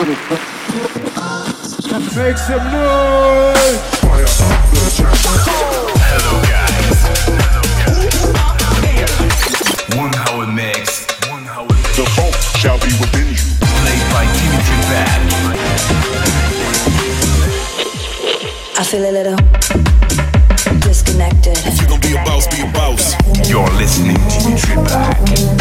Make 0.00 0.16
some 2.38 2.64
noise! 2.72 3.80
Hello 6.00 6.40
guys. 6.48 7.04
One 9.94 10.14
hour 10.14 10.46
mix. 10.46 11.06
One 11.28 11.46
hour 11.48 11.66
mix. 11.66 11.96
The 11.98 12.06
funk 12.16 12.34
shall 12.56 12.78
be 12.78 12.86
within 12.96 13.28
you. 13.28 13.44
Played 13.60 14.04
by 14.10 14.24
Dimitri 14.40 14.80
Bad. 14.88 15.20
I 18.78 18.82
feel 18.82 19.04
a 19.04 19.12
little 19.12 19.36
disconnected. 20.80 21.58
If 21.66 21.78
you 21.82 21.88
gon' 21.88 22.00
be 22.00 22.14
a 22.14 22.24
boss, 22.24 22.46
be 22.46 22.62
a 22.62 22.72
boss. 22.72 23.14
You're 23.50 23.68
listening 23.72 24.16
to 24.16 24.38
Dimitri 24.38 24.76
Bad. 24.76 25.59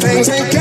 things 0.00 0.28
ain't 0.28 0.52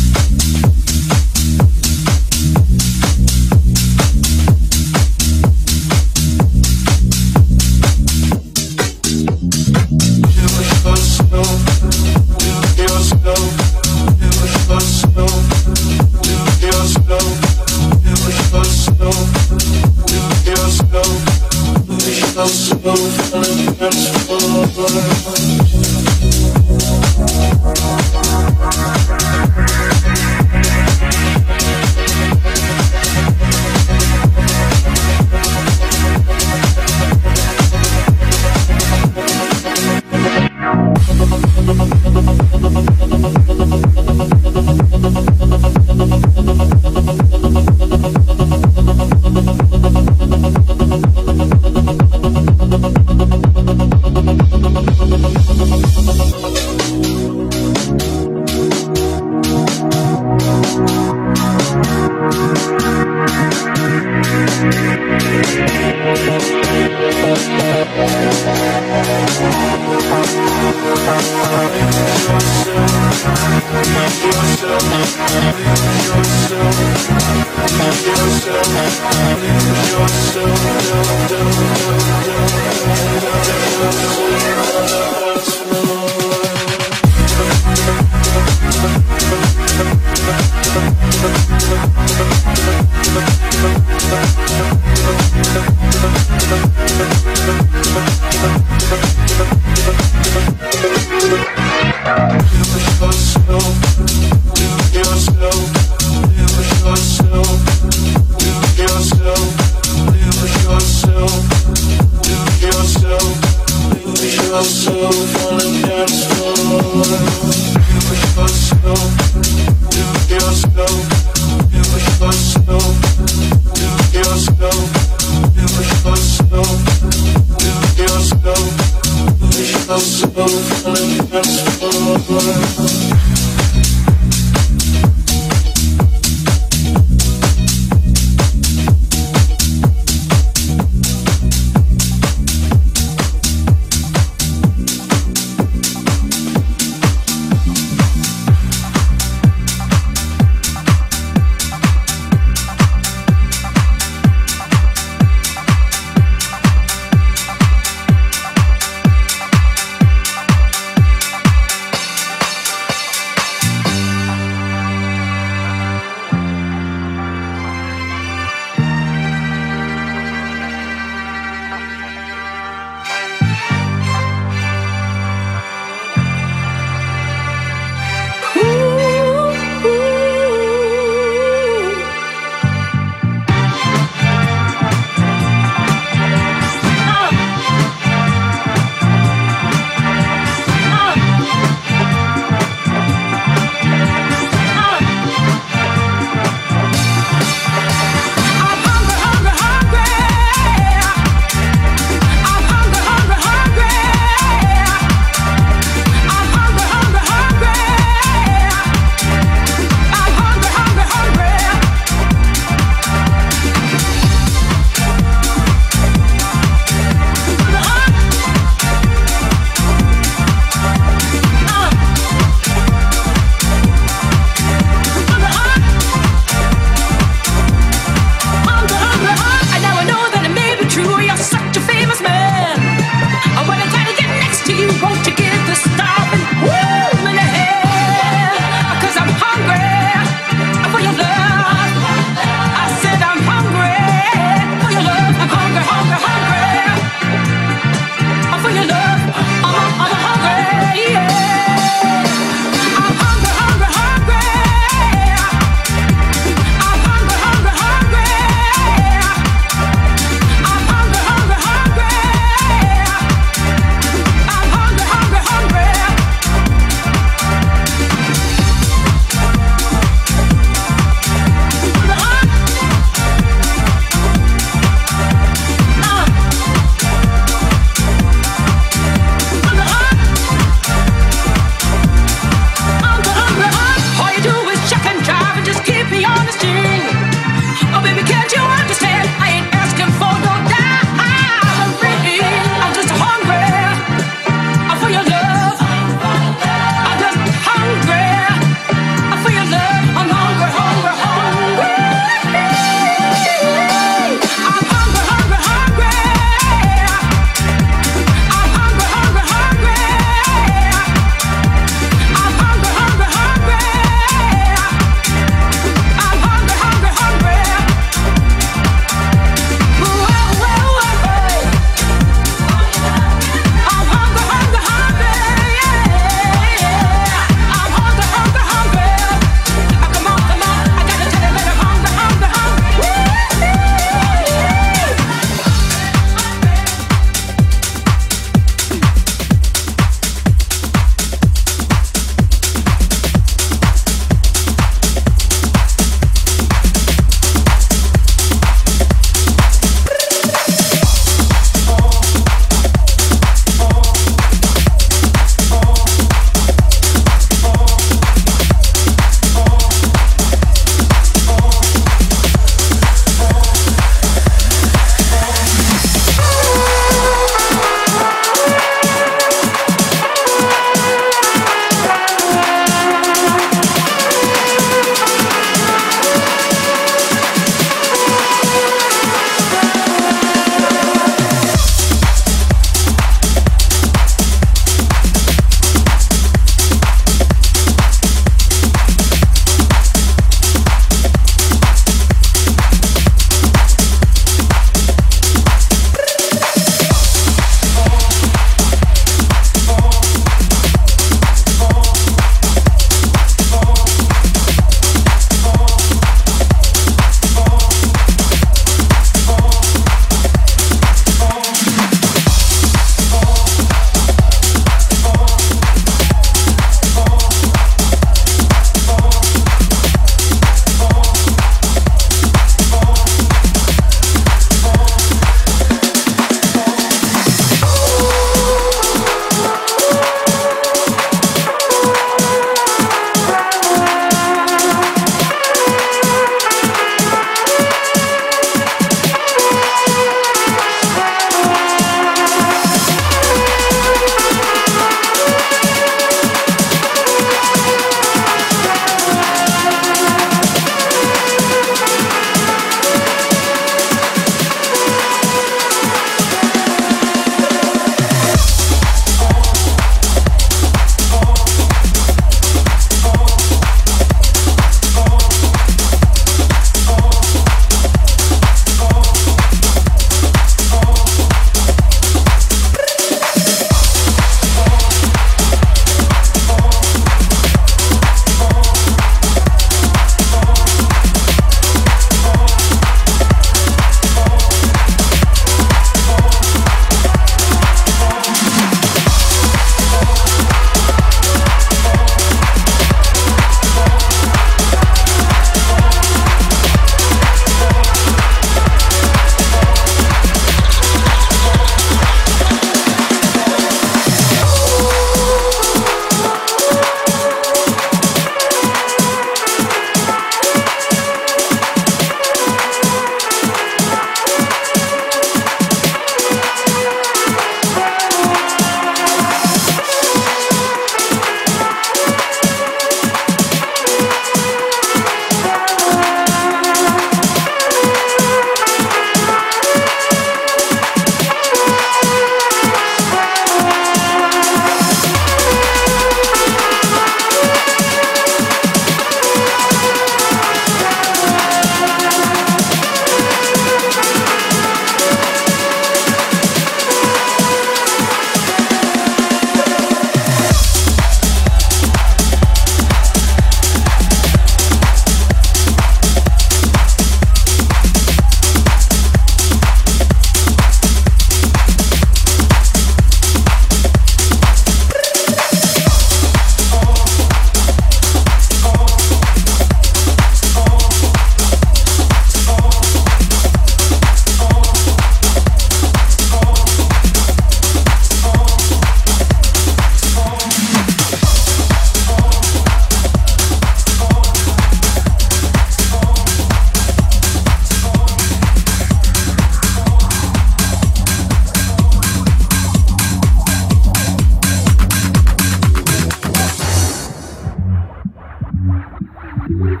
Thank 599.66 600.00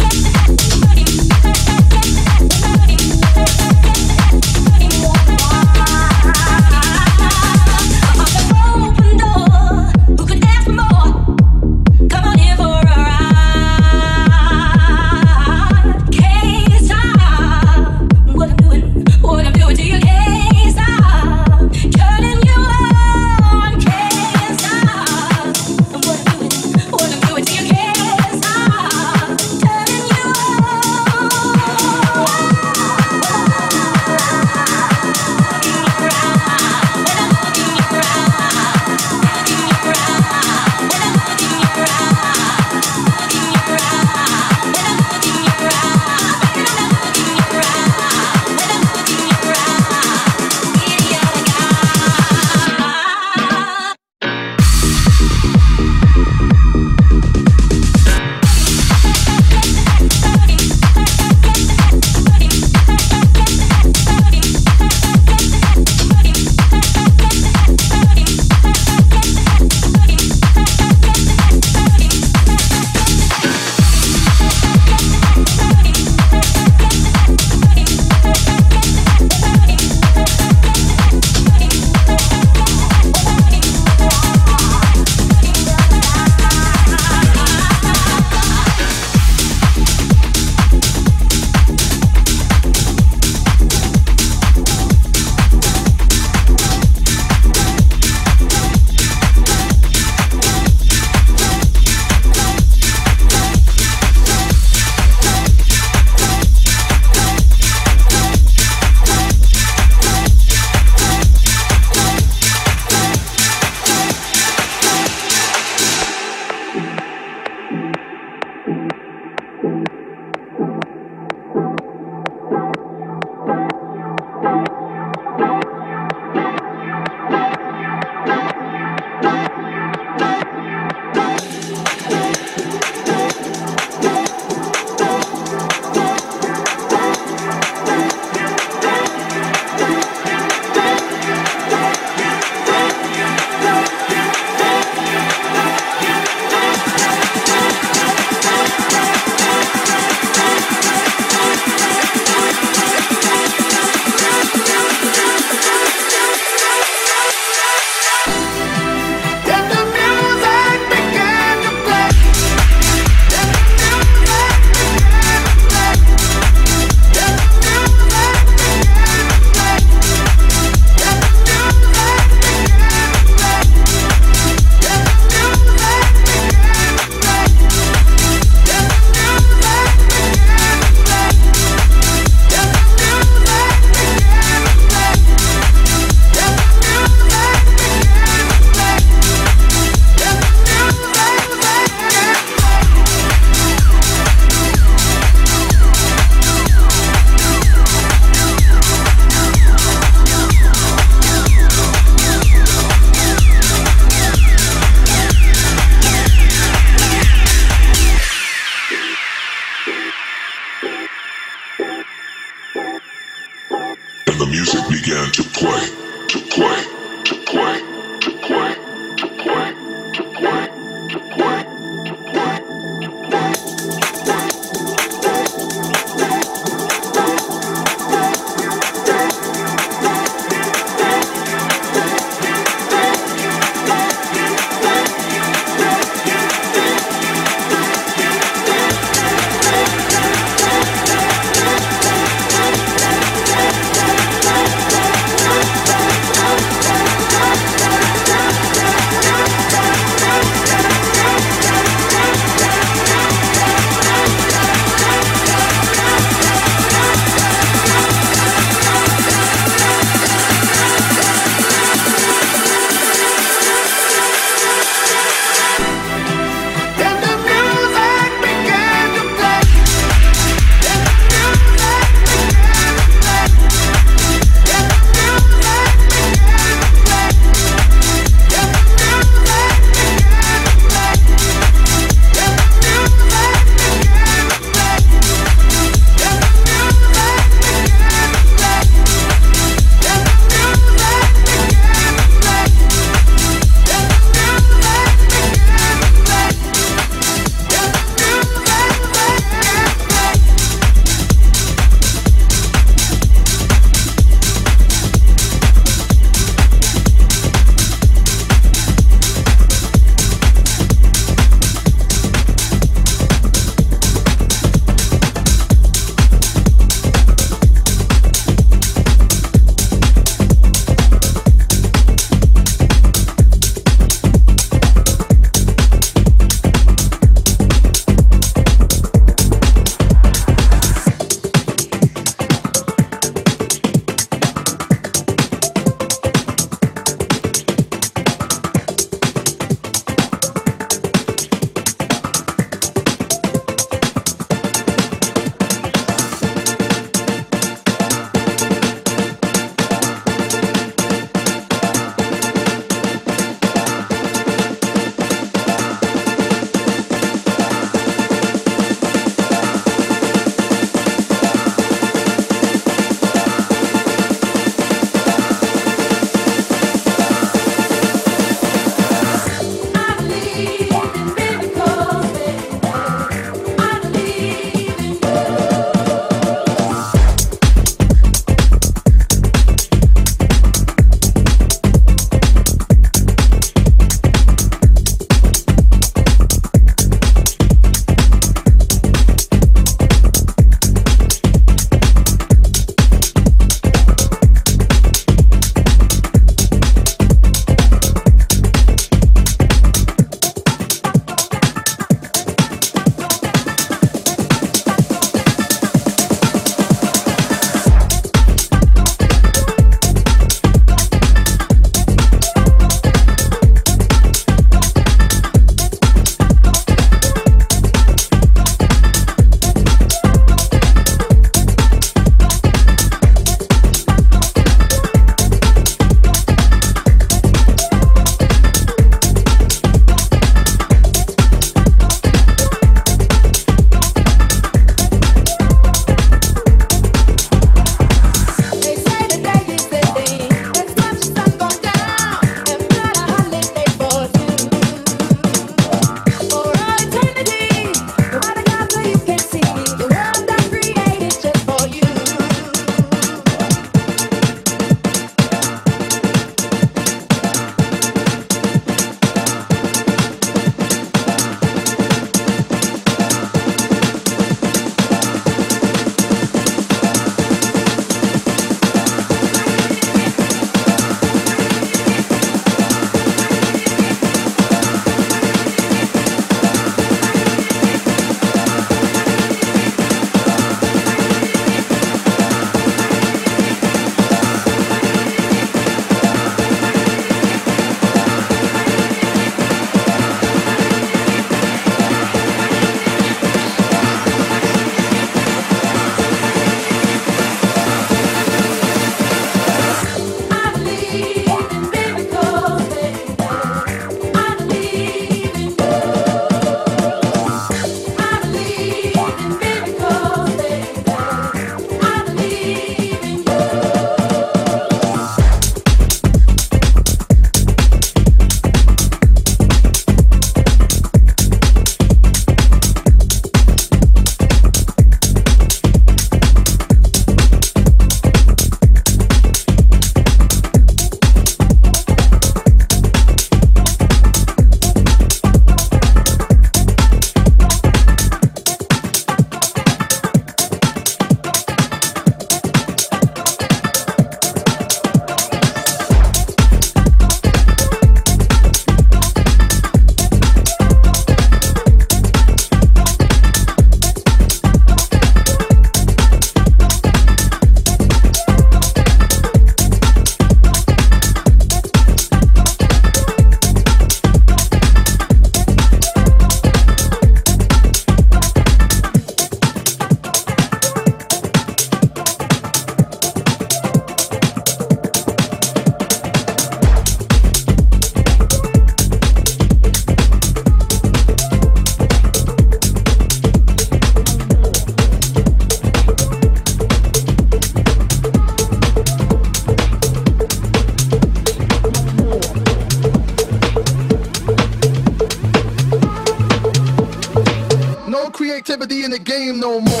Creativity 598.80 599.04
in 599.04 599.10
the 599.10 599.18
game 599.18 599.60
no 599.60 599.78
more. 599.78 600.00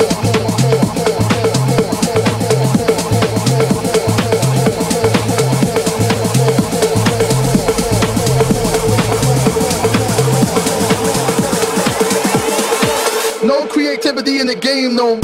No 13.44 13.66
creativity 13.66 14.40
in 14.40 14.46
the 14.46 14.54
game 14.54 14.96
no 14.96 15.20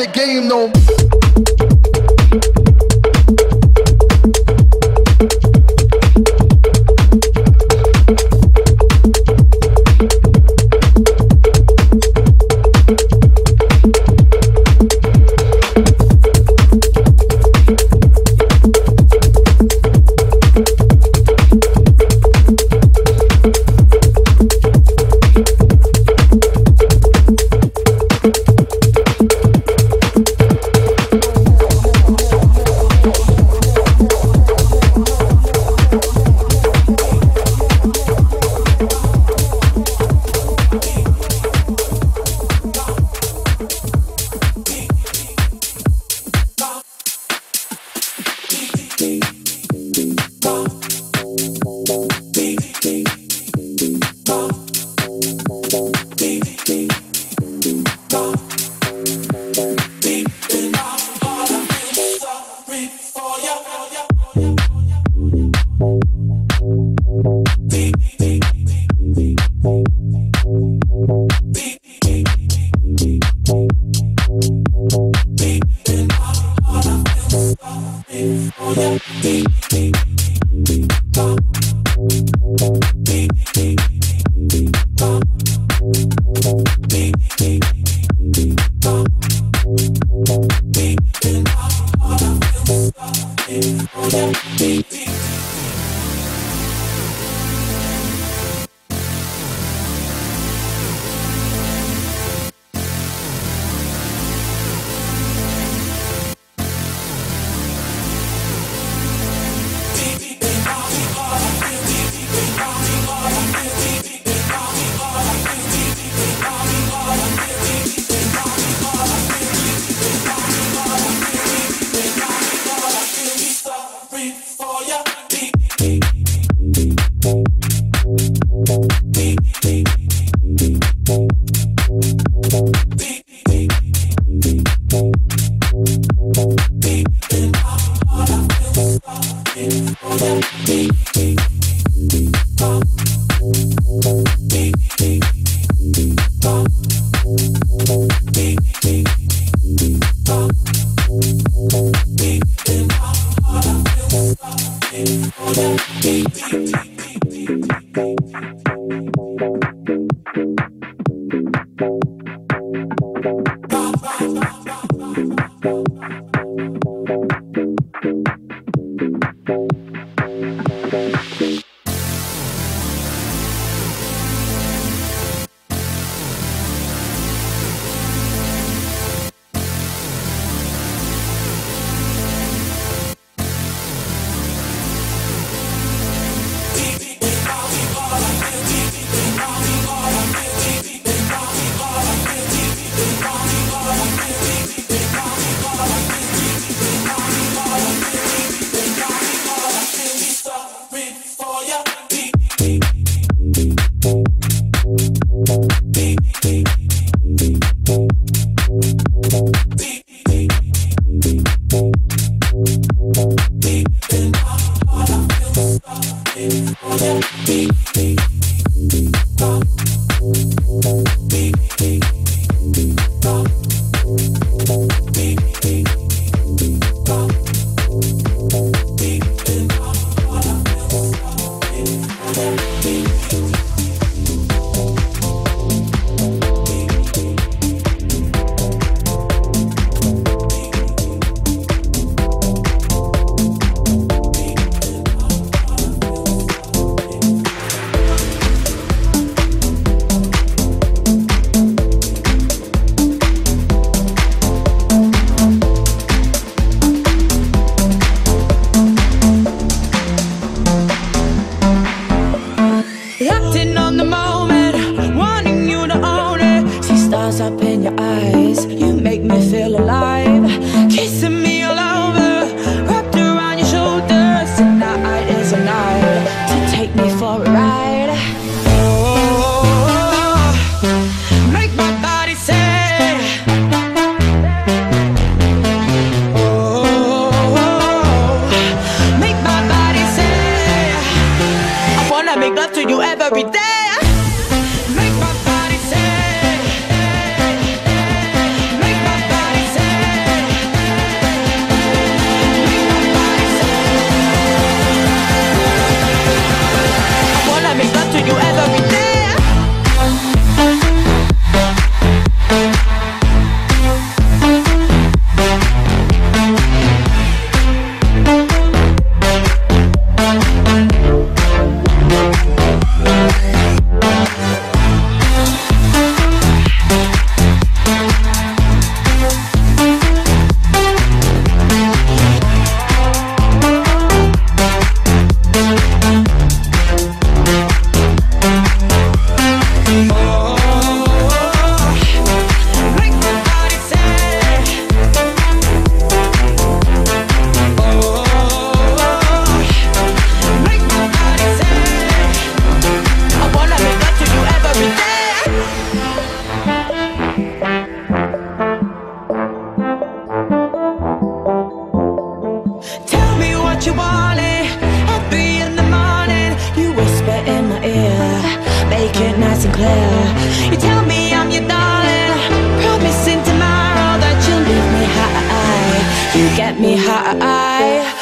the 0.00 0.06
game 0.06 0.48
no 0.48 0.99
high. 377.80 378.19